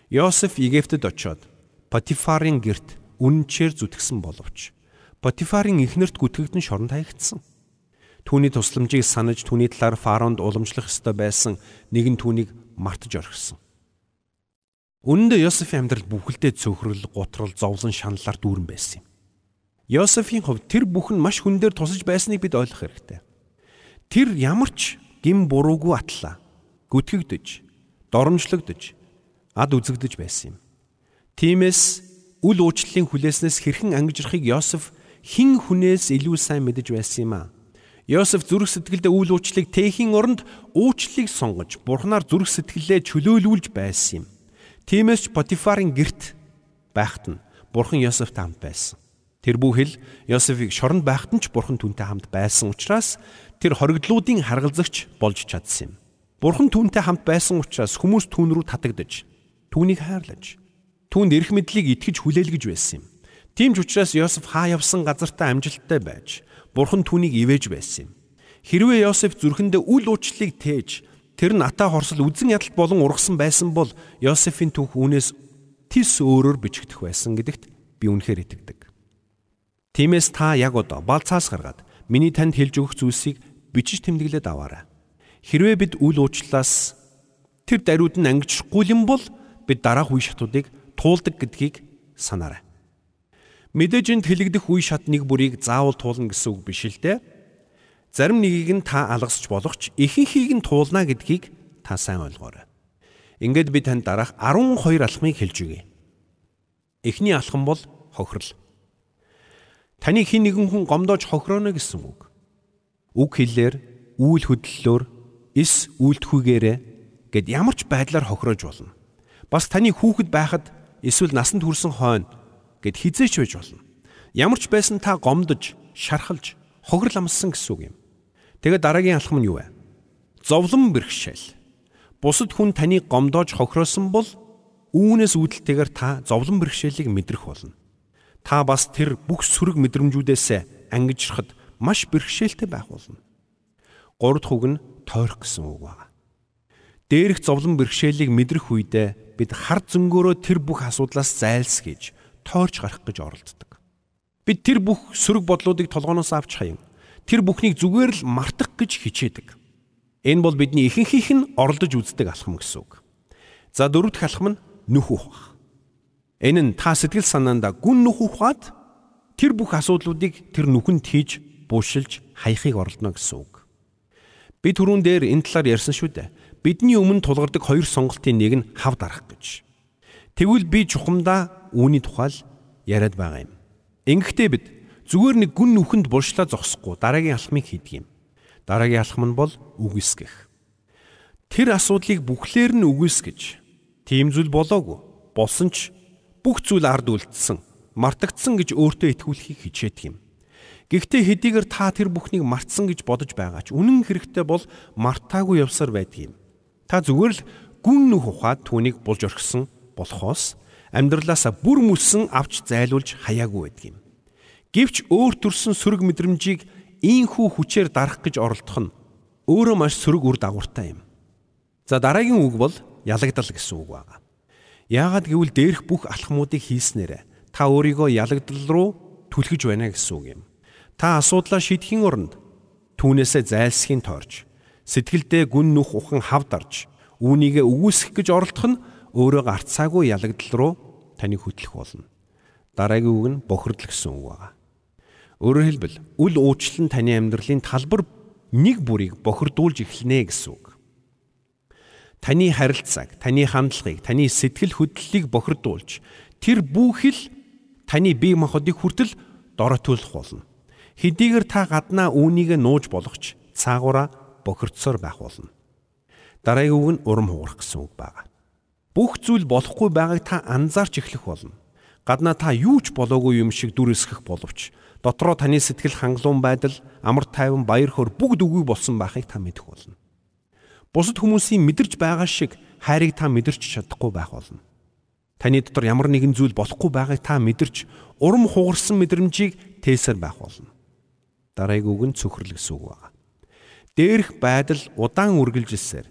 Йосеф 0.07 0.55
Египтэд 0.63 1.03
очоод 1.03 1.43
Потифарын 1.91 2.63
герт 2.63 2.95
үнэнчээр 3.19 3.75
зүтгсэн 3.75 4.23
боловч 4.23 4.71
Потифарын 5.19 5.83
эхнэрт 5.83 6.15
гүтгэгдэн 6.15 6.63
шоронд 6.63 6.95
хаягдсан. 6.95 7.43
Түүний 8.23 8.55
тусламжийг 8.55 9.03
санаж 9.03 9.43
түүний 9.43 9.67
талаар 9.67 9.99
фаронд 9.99 10.39
уламжлах 10.39 10.87
ёстой 10.87 11.11
байсан 11.11 11.59
нэгэн 11.91 12.23
түүнийг 12.23 12.55
мартаж 12.79 13.19
орхисон. 13.19 13.59
Үнэндээ 15.03 15.43
Йосефийн 15.43 15.91
амьдрал 15.91 16.07
бүхэлдээ 16.07 16.55
цөөхрөл, 16.55 17.11
гутрал, 17.11 17.51
зовлон 17.51 17.91
шаналлаар 17.91 18.39
дүүрэн 18.39 18.67
байсан 18.67 19.03
юм. 19.03 19.07
Йосефийн 19.91 20.47
хувьд 20.47 20.71
тэр 20.71 20.87
бүхэн 20.87 21.19
маш 21.19 21.43
хүн 21.43 21.59
дээр 21.59 21.75
тусаж 21.75 22.07
байсныг 22.07 22.43
бид 22.43 22.55
ойлгох 22.55 22.87
хэрэгтэй. 22.87 23.23
Тэр 24.07 24.35
ямар 24.39 24.71
ч 24.71 25.03
гим 25.23 25.51
буруугүй 25.51 25.95
атлаа. 25.99 26.39
Гүтгэгдэж, 26.97 27.61
доромжлогдож, 28.09 28.97
ад 29.53 29.71
үзэгдэж 29.77 30.17
байсан 30.17 30.57
юм. 30.57 30.57
Тиймээс 31.37 32.01
үл 32.41 32.65
уучлалын 32.65 33.05
хүлээснээс 33.05 33.61
хэрхэн 33.61 33.93
ангижрахыг 33.93 34.41
Йосеф 34.41 34.97
хин 35.21 35.61
хүнээс 35.61 36.09
илүү 36.17 36.41
сайн 36.41 36.65
мэдэж 36.65 36.97
байсан 36.97 37.21
юм 37.29 37.33
аа. 37.37 37.47
Йосеф 38.09 38.49
зүрх 38.49 38.73
сэтгэлдээ 38.73 39.13
үйл 39.13 39.37
уучлалыг 39.37 39.69
тээхийн 39.69 40.17
оронд 40.17 40.41
уучлалыг 40.73 41.29
сонгож 41.29 41.77
бурхнаар 41.85 42.25
зүрх 42.25 42.49
сэтгэлээ 42.49 43.05
чөлөөлүүлж 43.05 43.77
байсан 43.77 44.25
юм. 44.25 44.27
Тиймээс 44.89 45.29
ч 45.29 45.37
Потифарын 45.37 45.93
герт 45.93 46.33
байхад 46.97 47.29
нь 47.29 47.43
бурхан 47.77 48.01
Йосефтэй 48.01 48.41
хамт 48.41 48.57
байсан. 48.57 48.97
Тэр 49.45 49.61
бүхэл 49.61 50.01
Йосефийг 50.33 50.73
шоронд 50.73 51.05
байхад 51.05 51.37
нь 51.37 51.45
ч 51.45 51.53
бурхан 51.53 51.77
түүнтэй 51.77 52.09
хамт 52.09 52.33
байсан 52.33 52.73
учраас 52.73 53.21
тэр 53.61 53.77
хоригдлуудын 53.77 54.41
харгалзагч 54.49 55.21
болж 55.21 55.45
чадсан 55.45 55.93
юм. 55.93 56.06
Бурхан 56.37 56.69
түүнтэй 56.69 57.01
хамт 57.01 57.25
байсан 57.25 57.65
учраас 57.65 57.97
хүмүүс 57.97 58.29
түүн 58.29 58.53
рүү 58.53 58.69
татагдж, 58.69 59.25
түүнийг 59.73 60.05
хайрлаж, 60.05 60.61
түүнд 61.09 61.33
эрх 61.33 61.49
мэдлийг 61.49 61.97
итгэж 61.97 62.21
хүлээлгэж 62.21 62.65
байсан 62.69 63.01
юм. 63.01 63.05
Тийм 63.57 63.73
ч 63.73 63.81
учраас 63.81 64.13
Йосеф 64.13 64.53
хаа 64.53 64.69
явсан 64.77 65.01
газартаа 65.01 65.49
амжилттай 65.57 65.97
байж 65.97 66.45
Бурхан 66.77 67.09
түүнийг 67.09 67.33
ивэж 67.33 67.73
байсан 67.73 68.13
юм. 68.13 68.17
Хэрвээ 68.69 69.09
Йосеф 69.09 69.33
зүрхэндээ 69.41 69.81
үл 69.81 70.13
уучлалыг 70.13 70.61
тээж 70.61 71.09
тэр 71.41 71.57
нь 71.57 71.65
атаа 71.65 71.89
хорсол 71.89 72.29
үзэн 72.29 72.53
ядалт 72.53 72.77
болон 72.77 73.01
ургасан 73.01 73.41
байсан 73.41 73.73
бол 73.73 73.89
Йосефийн 74.21 74.77
түүх 74.77 74.93
үүнээс 74.93 75.33
тис 75.89 76.21
өөрөөр 76.21 76.61
бичигдэх 76.61 77.01
байсан 77.01 77.33
гэдэгт 77.33 77.73
би 77.97 78.13
үнэхээр 78.13 78.45
итгэдэг. 78.45 78.93
Тиймээс 79.97 80.37
та 80.37 80.53
яг 80.53 80.77
одоо 80.77 81.01
балцаас 81.01 81.49
гаргаад 81.49 81.81
миний 82.13 82.29
танд 82.29 82.61
хэлж 82.61 82.77
өгөх 82.77 82.93
зүйлсийг 83.01 83.41
бичиж 83.73 84.05
тэмдэглээд 84.05 84.45
аваарай. 84.45 84.85
Хэрвээ 85.47 85.77
бид 85.79 85.93
үл 86.03 86.19
уучлалаас 86.19 86.99
тэр 87.71 87.79
даруйд 87.79 88.19
нь 88.19 88.27
ангижрахгүй 88.27 88.91
юм 88.91 89.07
бол 89.07 89.23
бид 89.71 89.79
дараах 89.79 90.11
үе 90.11 90.19
шатуудыг 90.19 90.67
туулдаг 90.99 91.39
гэдгийг 91.39 91.87
санаарай. 92.19 92.67
Мэдээж 93.71 94.11
энд 94.11 94.27
хэлэгдэх 94.27 94.67
үе 94.67 94.83
шат 94.83 95.07
нэг 95.07 95.23
бүрийг 95.23 95.63
заавал 95.63 95.95
туулна 95.95 96.35
гэсэн 96.35 96.51
үг 96.51 96.67
биш 96.67 96.83
л 96.91 96.99
дээ. 96.99 97.23
Зарим 98.11 98.43
нэгийг 98.43 98.75
нь 98.75 98.83
та 98.83 99.07
алгасч 99.07 99.47
болох 99.47 99.79
ч 99.79 99.95
ихэнхийг 99.95 100.51
нь 100.51 100.67
туулна 100.67 101.07
гэдгийг 101.07 101.55
та 101.87 101.95
сайн 101.95 102.27
ойлгоорой. 102.27 102.67
Ингээд 103.39 103.71
би 103.71 103.87
танд 103.87 104.03
дараах 104.03 104.35
12 104.43 104.99
алхмыг 104.99 105.39
хэлж 105.39 105.57
өгье. 105.63 105.87
Эхний 107.07 107.37
алхам 107.37 107.63
бол 107.63 107.79
хохирол. 108.11 108.51
Таны 110.03 110.27
хин 110.27 110.43
нэгэн 110.43 110.67
хүн 110.75 110.91
гомдоож 110.91 111.23
хохирооно 111.23 111.71
гэсэн 111.71 112.03
үг. 112.03 112.33
Үг 113.15 113.39
хэллээр, 113.39 113.79
үйл 114.19 114.45
хөдлөлөөр, 114.49 115.16
эс 115.57 115.89
үйлдэхүйгээрээ 115.97 116.77
гэд 117.33 117.47
ямар 117.49 117.73
ч 117.73 117.89
байдлаар 117.89 118.29
хохироож 118.29 118.61
болно. 118.61 118.93
Бас 119.49 119.73
таны 119.73 119.89
хүүхэд 119.89 120.29
байхад 120.29 120.69
эсвэл 121.01 121.33
насанд 121.33 121.65
хүрсэн 121.65 121.97
хойно 121.97 122.29
гэд 122.85 123.01
хизээч 123.01 123.41
байж 123.41 123.53
болно. 123.57 123.81
Ямар 124.37 124.61
ч 124.61 124.69
байсан 124.69 125.01
та 125.01 125.17
гомдож, 125.17 125.73
шархалж, 125.97 126.61
хохирол 126.85 127.25
амссан 127.25 127.57
гэсэн 127.57 127.73
үг 127.73 127.81
юм. 127.89 127.97
Тэгээд 128.61 128.85
дараагийн 128.85 129.17
алхам 129.17 129.41
нь 129.41 129.49
юу 129.49 129.57
вэ? 129.65 129.73
Зовлон 130.45 130.93
бэрхшээл. 130.93 131.57
Бусад 132.21 132.53
хүн 132.53 132.77
таны 132.77 133.01
гомдоож 133.01 133.57
хохироосон 133.57 134.13
бол 134.13 134.29
үүнээс 134.93 135.41
үүдэлтэйгээр 135.41 135.91
та 135.93 136.21
зовлон 136.29 136.61
бэрхшээлийг 136.61 137.09
мэдрэх 137.09 137.49
болно. 137.49 137.73
Та 138.45 138.61
бас 138.63 138.93
тэр 138.93 139.17
бүх 139.17 139.41
сөрөг 139.41 139.81
мэдрэмжүүдээс 139.81 140.93
ангижрахад 140.93 141.57
маш 141.81 142.05
бэрхшээлтэй 142.07 142.69
байх 142.69 142.87
болно. 142.89 143.19
Гурав 144.21 144.41
дахь 144.41 144.53
үг 144.53 144.65
нь 144.69 144.79
тойрох 145.07 145.47
гэсэн 145.47 145.65
үг 145.65 145.81
байна. 145.87 146.11
Дээрх 147.07 147.39
зовлон 147.39 147.79
бэрхшээлийг 147.79 148.35
мэдрэх 148.35 148.67
үедээ 148.75 149.39
бид 149.39 149.51
хар 149.55 149.79
зөнгөөрөө 149.87 150.43
тэр 150.43 150.59
бүх 150.59 150.83
асуудлаас 150.83 151.31
зайлсхийж 151.39 152.11
тойрч 152.43 152.83
гарах 152.83 153.07
гэж 153.07 153.17
оролддог. 153.23 153.71
Бид 154.43 154.67
тэр 154.67 154.83
бүх 154.83 155.15
сөрөг 155.15 155.47
бодлуудыг 155.47 155.87
толгооноос 155.87 156.35
авч 156.35 156.59
хаян 156.59 156.79
тэр 157.27 157.47
бүхнийг 157.47 157.79
зүгээр 157.79 158.23
л 158.23 158.27
мартах 158.27 158.75
гэж 158.75 159.07
хичээдэг. 159.07 159.55
Энэ 160.27 160.43
бол 160.43 160.59
бидний 160.59 160.91
ихэнхийнх 160.91 161.31
нь 161.31 161.47
оролдож 161.55 161.95
үздэг 161.95 162.27
алхам 162.27 162.59
гэсэн 162.59 162.83
үг. 162.83 163.03
За 163.71 163.87
дөрөв 163.87 164.15
дэх 164.15 164.27
алхам 164.27 164.55
нь 164.55 164.61
нүх 164.91 165.11
ухах. 165.11 165.55
Энэ 166.43 166.63
нь 166.63 166.73
та 166.75 166.95
сэтгэл 166.99 167.23
санаанда 167.23 167.71
гүн 167.71 168.03
нүх 168.03 168.19
ухаад 168.19 168.75
тэр 169.39 169.55
бүх 169.55 169.75
асуудлуудыг 169.75 170.51
тэр 170.51 170.67
нүхэнд 170.67 171.07
хийж 171.07 171.31
буушилж 171.71 172.23
хаяхыг 172.35 172.75
оролдоно 172.75 173.15
гэсэн 173.15 173.39
үг. 173.39 173.56
Би 174.67 174.75
түрүүн 174.75 174.99
дээр 175.07 175.23
энэ 175.31 175.47
талаар 175.47 175.79
ярьсан 175.79 175.95
шүү 175.95 176.11
дээ. 176.11 176.35
Бидний 176.67 176.99
өмнө 176.99 177.23
тулгардаг 177.23 177.63
хоёр 177.63 177.87
сонголтын 177.87 178.35
нэг 178.35 178.53
нь 178.59 178.67
хав 178.75 178.99
дарах 178.99 179.23
гэж. 179.31 179.63
Тэгвэл 180.35 180.67
би 180.67 180.83
чухамдаа 180.91 181.71
үүний 181.71 182.03
тухай 182.03 182.35
яриад 182.83 183.15
байгаа 183.15 183.47
юм. 183.47 183.55
Ингэхдээ 184.11 184.49
бид 184.51 184.67
зүгээр 185.07 185.39
нэг 185.47 185.51
гүн 185.55 185.71
нүхэнд 185.79 186.11
булшлаа 186.11 186.51
зогсохгүй 186.51 186.99
дараагийн 186.99 187.39
алхмыг 187.39 187.63
хийдэг 187.63 188.03
юм. 188.03 188.07
Дараагийн 188.67 189.07
алхам 189.07 189.31
нь 189.31 189.39
бол 189.39 189.55
үгүйсгэх. 189.79 190.51
Тэр 191.47 191.71
асуудлыг 191.71 192.27
бүхлээр 192.27 192.75
нь 192.75 192.91
үгүйсгэж 192.91 193.63
тийм 194.03 194.35
зүйл 194.35 194.51
болоогүй. 194.51 194.99
Болсон 195.31 195.71
ч 195.71 195.95
бүх 196.43 196.59
зүйл 196.67 196.91
ард 196.91 197.07
үлдсэн, 197.07 197.63
мартагдсан 197.95 198.59
гэж 198.59 198.75
өөртөө 198.75 199.15
итгүүлэхийг 199.15 199.63
хичээдэг 199.63 200.11
юм. 200.11 200.26
Гэхдээ 200.87 201.23
хэдийгээр 201.27 201.67
та 201.67 201.91
тэр 201.91 202.07
бүхнийг 202.15 202.47
мартсан 202.47 202.87
гэж 202.87 203.03
бодож 203.03 203.35
байгаа 203.35 203.67
ч 203.67 203.75
үнэн 203.75 204.07
хэрэгтээ 204.07 204.47
бол 204.47 204.63
мартаагүй 204.95 205.59
явсаар 205.59 205.91
байдаг 205.91 206.31
юм. 206.31 206.35
Та 206.87 207.03
зүгээр 207.03 207.33
л 207.35 207.47
гүн 207.83 208.03
нүх 208.07 208.31
ухаад 208.31 208.63
түүнийг 208.63 209.03
булж 209.03 209.27
орхисон 209.27 209.67
болохоос 209.99 210.55
амьдралаасаа 210.95 211.59
бүр 211.59 211.83
мөсөн 211.83 212.31
авч 212.31 212.63
зайлуулж 212.71 213.19
хаяагүй 213.27 213.67
байдаг 213.67 213.85
юм. 213.91 213.99
Гэвч 214.71 215.11
өөр 215.11 215.35
төрсэн 215.43 215.75
сөрөг 215.75 216.07
мэдрэмжийг 216.07 216.63
ийхүү 217.03 217.47
хүчээр 217.59 217.91
дарах 217.91 218.23
гэж 218.23 218.39
оролдох 218.39 218.79
нь 218.79 218.95
өөрөө 219.51 219.75
маш 219.75 219.99
сөрөг 219.99 220.23
үр 220.23 220.39
дагавартай 220.39 220.95
юм. 220.95 221.03
За 221.87 221.99
дараагийн 221.99 222.39
үг 222.39 222.55
бол 222.55 222.75
ялагдал 223.03 223.47
гэсэн 223.47 223.75
үг 223.79 223.91
байна. 223.91 224.23
Яагаад 224.87 225.27
гэвэл 225.27 225.51
дээрх 225.51 225.83
бүх 225.87 226.07
алхмуудыг 226.07 226.63
хийснээр 226.63 227.27
та 227.51 227.67
өөрийгөө 227.67 228.11
ялагдал 228.11 228.63
руу 228.71 228.89
түлхэж 229.35 229.67
байна 229.67 229.91
гэсэн 229.91 230.15
үг 230.15 230.27
юм. 230.35 230.41
Та 230.97 231.21
асуудлаа 231.21 231.61
шийдэхийн 231.61 232.09
оронд 232.09 232.41
түүнээсээ 232.97 233.45
зайлсхийг 233.53 234.01
тоорж 234.01 234.49
сэтгэлдээ 234.89 235.45
гүн 235.53 235.77
нүх 235.77 235.93
ухан 235.93 236.25
хавдарж 236.25 236.89
үүнийгээ 237.21 237.61
өгөөсгөх 237.61 238.17
гэж 238.17 238.29
оролдох 238.33 238.65
нь 238.65 238.81
өөрөө 239.13 239.43
гарцаагүй 239.45 240.09
ялагдал 240.09 240.53
руу 240.57 240.73
таныг 241.21 241.45
хөтлөх 241.45 241.73
болно. 241.77 242.09
Дараагийн 242.73 243.13
үг 243.13 243.27
нь 243.29 243.43
бохирдол 243.45 243.89
гэсэн 243.93 244.09
үг 244.09 244.25
байна. 244.33 244.57
Өөрөөр 245.45 245.67
хэлбэл 245.69 245.97
үл 246.17 246.35
уучлал 246.41 246.89
нь 246.89 246.93
таны 246.93 247.13
амьдралын 247.13 247.61
талбар 247.61 248.09
нэг 248.57 248.81
бүрийг 248.81 249.21
бохирдуулж 249.21 249.85
эхэлнэ 249.85 250.33
гэсэн 250.33 250.57
үг. 250.57 250.81
Таны 252.25 252.49
харилцааг, 252.57 253.21
таны 253.21 253.45
хандлагыг, 253.45 254.01
таны 254.01 254.33
сэтгэл 254.33 254.73
хөдлөлийг 254.81 255.29
бохирдуулж 255.29 256.01
тэр 256.41 256.65
бүхэл 256.65 257.29
таны 257.85 258.17
бие 258.17 258.33
махбодыг 258.33 258.81
хүртэл 258.81 259.13
дороотуулах 259.61 260.13
болно. 260.17 260.43
Хэдийгээр 260.97 261.45
та 261.45 261.69
гаднаа 261.69 262.09
үүнийг 262.13 262.57
нууж 262.57 262.89
болох 262.89 263.17
ч 263.21 263.37
цаагаараа 263.53 264.09
бохирдсоор 264.45 264.97
байх 265.01 265.21
болно. 265.21 265.53
Дараагийн 266.45 266.77
үг 266.77 266.91
нь 266.97 267.05
урам 267.05 267.29
хугарах 267.29 267.61
гэсэн 267.61 267.81
үг 267.85 267.93
байна. 267.97 268.25
Бүх 268.97 269.21
зүйл 269.21 269.45
болохгүй 269.45 269.93
байгааг 269.93 270.21
та 270.25 270.37
анзаарч 270.45 271.05
эхлэх 271.05 271.29
болно. 271.29 271.55
Гаднаа 272.09 272.33
та 272.33 272.55
юу 272.57 272.81
ч 272.81 272.97
болоогүй 272.97 273.45
юм 273.45 273.53
шиг 273.53 273.77
дүр 273.77 273.93
эсгэх 273.93 274.25
боловч 274.25 274.73
Дотроо 275.07 275.37
таны 275.39 275.61
сэтгэл 275.61 275.95
хангалуун 275.95 276.41
байдал, 276.43 276.75
амар 276.99 277.31
тайван, 277.31 277.63
баяр 277.63 277.95
хөөр 277.95 278.11
бүгд 278.19 278.43
үгүй 278.43 278.67
болсон 278.67 278.99
байхыг 278.99 279.31
та 279.31 279.39
мэдэх 279.39 279.63
болно. 279.63 279.95
Бусад 280.91 281.23
хүмүүсийн 281.23 281.63
мэдэрч 281.63 281.95
байгаа 281.95 282.27
шиг 282.27 282.59
хайрыг 282.83 283.15
та 283.15 283.31
мэдэрч 283.31 283.61
чадахгүй 283.61 284.11
байх 284.11 284.35
болно. 284.35 284.59
Таны 285.39 285.63
дотор 285.63 285.87
ямар 285.87 286.11
нэгэн 286.11 286.35
зүйл 286.35 286.59
болохгүй 286.59 286.91
байгааг 286.91 287.23
та 287.23 287.39
мэдэрч 287.39 287.87
урам 288.19 288.49
хугарсан 288.51 288.99
мэдрэмжийг 288.99 289.85
тээсэр 289.85 290.19
байх 290.19 290.41
болно. 290.43 290.75
Дараагийн 291.57 291.89
үг 291.97 292.03
нь 292.13 292.19
цөхрөл 292.21 292.53
гэсэн 292.53 292.77
үг 292.77 292.85
байна. 292.93 293.11
Дээрх 293.97 294.37
байдал 294.37 294.83
удаан 295.01 295.41
үргэлжилсээр 295.41 296.07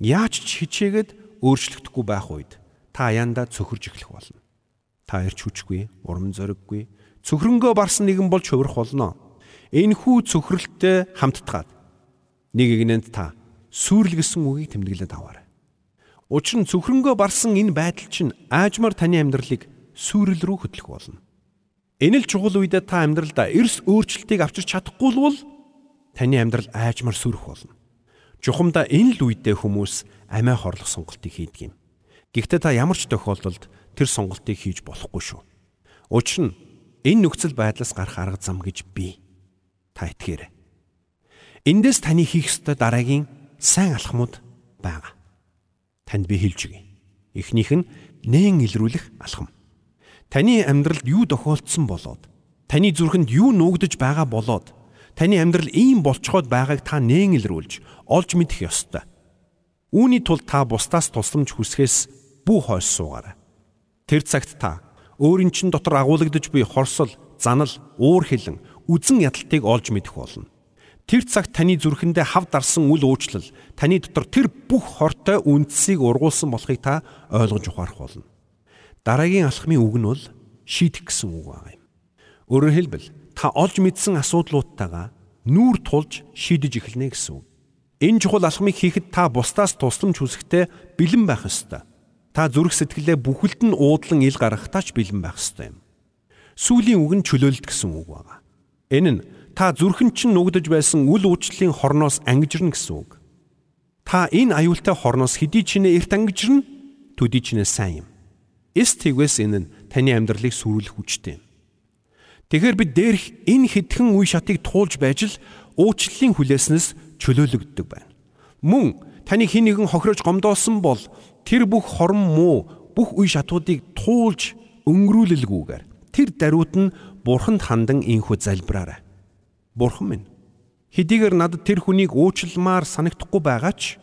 яаж 0.00 0.40
ч 0.40 0.64
хичээгээд 0.64 1.44
өөрчлөгдөхгүй 1.44 2.04
байх 2.08 2.32
үед 2.32 2.56
та 2.96 3.12
аяндаа 3.12 3.44
цөхөрж 3.44 3.92
эхлэх 3.92 4.08
болно. 4.08 4.40
Та 5.04 5.20
ирч 5.20 5.44
хүчгүй, 5.44 5.92
урам 6.08 6.32
зориггүй, 6.32 6.88
цөхрөнгөө 7.20 7.76
барсан 7.76 8.08
нэгэн 8.08 8.32
болж 8.32 8.48
хувирах 8.48 8.80
болно. 8.80 9.20
Энэхүү 9.68 10.24
цөхрөлтөд 10.32 11.12
хамттгаад 11.12 11.68
нэг 12.56 12.68
игнэнд 12.72 13.12
та 13.12 13.36
сүрлэгсэн 13.68 14.48
үгийг 14.48 14.72
тэмдэглээд 14.72 15.12
аваарай. 15.12 15.44
Учир 16.30 16.62
нь 16.62 16.68
цөхрөнгөө 16.70 17.14
барсан 17.18 17.52
энэ 17.52 17.76
байдал 17.76 18.08
чинь 18.08 18.32
аажмаар 18.48 18.96
таны 18.96 19.20
амьдралыг 19.20 19.68
сүрэл 19.92 20.40
рүү 20.40 20.56
хөтлөх 20.64 20.88
болно. 20.88 21.20
Энэ 22.04 22.20
л 22.20 22.28
чухал 22.28 22.60
үедээ 22.60 22.84
та 22.84 23.00
амьдралдаа 23.00 23.48
эрс 23.48 23.80
өөрчлөлтийг 23.88 24.44
авчирч 24.44 24.68
чадахгүй 24.76 25.16
бол 25.16 25.38
таны 26.12 26.36
амьдрал 26.36 26.68
аажмаар 26.76 27.16
сүрэх 27.16 27.48
болно. 27.48 27.72
Жухамдаа 28.44 28.84
энэ 28.84 29.16
л 29.16 29.32
үедээ 29.32 29.56
хүмүүс 29.56 30.04
амиа 30.28 30.60
хорлох 30.60 30.84
сонголтыг 30.84 31.32
хийдэг 31.32 31.72
юм. 31.72 31.74
Гэхдээ 32.36 32.60
та 32.60 32.76
ямар 32.76 33.00
ч 33.00 33.08
тохиолдолд 33.08 33.72
тэр 33.96 34.08
сонголтыг 34.12 34.60
хийж 34.60 34.84
болохгүй 34.84 35.22
шүү. 35.24 35.40
Учир 36.12 36.52
нь 36.52 36.54
Энэ 37.04 37.28
нөхцөл 37.28 37.52
байдлаас 37.52 37.92
гарах 37.92 38.16
арга 38.16 38.40
зам 38.40 38.64
гэж 38.64 38.88
би 38.96 39.20
та 39.92 40.08
итгээрэй. 40.08 40.48
Эндээс 41.68 42.00
таны 42.00 42.24
хийх 42.24 42.48
ёстой 42.48 42.80
дараагийн 42.80 43.28
сайн 43.60 43.92
алхмууд 43.92 44.40
байгаа. 44.80 45.12
Танд 46.08 46.24
би 46.24 46.40
хэлж 46.40 46.64
өгье. 46.64 46.80
Эхнийх 47.36 47.76
нь 47.76 47.84
нээн 48.24 48.64
илрүүлэх 48.64 49.20
алхам. 49.20 49.52
Таны 50.30 50.64
амьдралд 50.64 51.06
юу 51.06 51.24
тохиолдсон 51.26 51.86
болоод 51.86 52.28
таны 52.68 52.90
зүрхэнд 52.90 53.30
юу 53.30 53.52
нуугдж 53.54 53.96
байгаа 54.00 54.26
болоод 54.26 54.74
таны 55.14 55.38
амьдрал 55.38 55.70
ийм 55.70 56.02
болцоход 56.02 56.50
байгааг 56.50 56.82
та 56.82 56.98
нээн 56.98 57.38
илрүүлж 57.38 57.78
олж 58.10 58.30
мэдэх 58.34 58.66
ёстой. 58.66 59.06
Үүний 59.94 60.18
тулд 60.26 60.42
та 60.42 60.66
бусдаас 60.66 61.14
тусламж 61.14 61.54
хүсгээс 61.54 61.96
бүү 62.42 62.58
хойш 62.66 62.86
суугаарай. 62.90 63.38
Тэр 64.10 64.26
цагт 64.26 64.58
та 64.58 64.82
өөрийн 65.22 65.54
чин 65.54 65.70
дотор 65.70 66.02
агуулгадж 66.02 66.50
буй 66.50 66.66
хорсол, 66.66 67.14
занал, 67.38 67.70
уур 67.94 68.26
хилэн, 68.26 68.58
үзэн 68.90 69.22
ядалтыг 69.22 69.62
олж 69.62 69.94
мэдэх 69.94 70.18
болно. 70.18 70.50
Тэр 71.06 71.22
цагт 71.22 71.54
таны 71.54 71.78
зүрхэндээ 71.78 72.26
хав 72.26 72.50
дарсан 72.50 72.90
үл 72.90 73.06
уучлал 73.06 73.46
таны 73.78 74.02
дотор 74.02 74.26
тэр 74.26 74.46
бүх 74.50 74.98
хортой 74.98 75.38
үндсийг 75.38 76.02
ургуулсан 76.02 76.50
болохыг 76.50 76.80
та 76.82 77.06
ойлгож 77.30 77.70
ухаарах 77.70 77.98
болно. 78.02 78.26
Дараагийн 79.04 79.52
алхмын 79.52 79.84
үг 79.84 79.94
нь 80.00 80.08
бол 80.08 80.22
шийдэх 80.64 81.12
гэсэн 81.12 81.28
үг 81.28 81.44
байгаа 81.44 81.76
юм. 81.76 81.84
Өөрөөр 82.48 82.72
хэлбэл 82.72 83.06
та 83.36 83.52
олж 83.52 83.76
мэдсэн 83.76 84.16
асуудлуудтайгаа 84.16 85.12
нүүр 85.44 85.76
тулж 85.84 86.24
шийдэж 86.32 86.80
эхэлнэ 86.80 87.12
гэсэн 87.12 87.36
үг. 87.36 87.44
Энэ 88.00 88.20
чухал 88.24 88.48
алхмыг 88.48 88.72
хийхэд 88.80 89.12
та 89.12 89.28
бусдаас 89.28 89.76
тусламж 89.76 90.24
хүсэхдээ 90.24 90.96
бэлэн 90.96 91.28
байх 91.28 91.44
ёстой. 91.44 91.84
Та 92.32 92.48
зүрх 92.48 92.72
сэтгэлээ 92.72 93.20
бүхэлд 93.20 93.60
нь 93.68 93.76
уудлан 93.76 94.24
ил 94.24 94.40
гаргахтаа 94.40 94.80
ч 94.80 94.96
бэлэн 94.96 95.20
байх 95.20 95.36
ёстой 95.36 95.76
юм. 95.76 95.84
Сүлийн 96.56 97.04
үг 97.04 97.12
нь 97.12 97.26
чөлөөлт 97.28 97.68
гэсэн 97.68 97.92
үг 97.92 98.08
байна. 98.08 98.40
Энэ 98.88 99.10
нь 99.20 99.24
та 99.52 99.76
зүрхэн 99.76 100.16
чинь 100.16 100.32
нүгдэж 100.32 100.72
байсан 100.72 101.04
үл 101.12 101.28
уучлалын 101.28 101.76
хорноос 101.76 102.24
ангижирна 102.24 102.72
гэсэн 102.72 103.04
үг. 103.04 103.20
Та 104.08 104.32
энэ 104.32 104.56
аюултай 104.56 104.96
хорноос 104.96 105.36
хэдий 105.36 105.60
чинээ 105.60 106.00
эрт 106.00 106.12
ангижирна, 106.16 106.64
төдий 107.20 107.44
чинээ 107.44 107.68
сайн 107.68 107.94
юм. 108.00 108.08
Эс 108.74 108.98
тэгвэс 108.98 109.38
энэ 109.38 109.58
нь 109.62 109.70
таны 109.86 110.10
амьдралыг 110.14 110.50
сүрүүлэх 110.50 110.98
хүчтэй. 110.98 111.38
Тэгэхээр 112.50 112.76
бид 112.76 112.90
дээрх 112.94 113.24
энэ 113.46 113.70
хитгэн 113.70 114.18
үе 114.18 114.26
шатыг 114.26 114.60
туулж 114.66 114.98
байж 114.98 115.30
л 115.30 115.38
уучлалын 115.78 116.34
хүлээснээс 116.34 117.18
чөлөөлөгддөг 117.22 117.86
байна. 117.86 118.10
Мөн 118.62 118.98
таны 119.22 119.46
хин 119.46 119.70
нэгэн 119.70 119.88
хохирож 119.88 120.20
гомдоосон 120.26 120.82
бол 120.82 120.98
тэр 121.46 121.70
бүх 121.70 121.86
хорон 121.86 122.34
муу 122.34 122.66
бүх 122.98 123.14
үе 123.14 123.30
шатуудыг 123.30 123.82
туулж 123.94 124.58
өнгөрүүлэлгүйгээр 124.90 125.82
тэр 126.12 126.28
даруйт 126.34 126.74
нь 126.74 126.94
бурханд 127.24 127.62
хандан 127.64 128.02
инхүү 128.02 128.42
залбираарай. 128.42 129.00
Бурхан 129.74 130.06
минь 130.10 130.26
хэдийгээр 130.94 131.34
надад 131.34 131.66
тэр 131.66 131.82
хүнийг 131.82 132.14
уучлмаар 132.14 132.86
санагдахгүй 132.86 133.42
байгаа 133.42 133.74
ч 133.74 133.98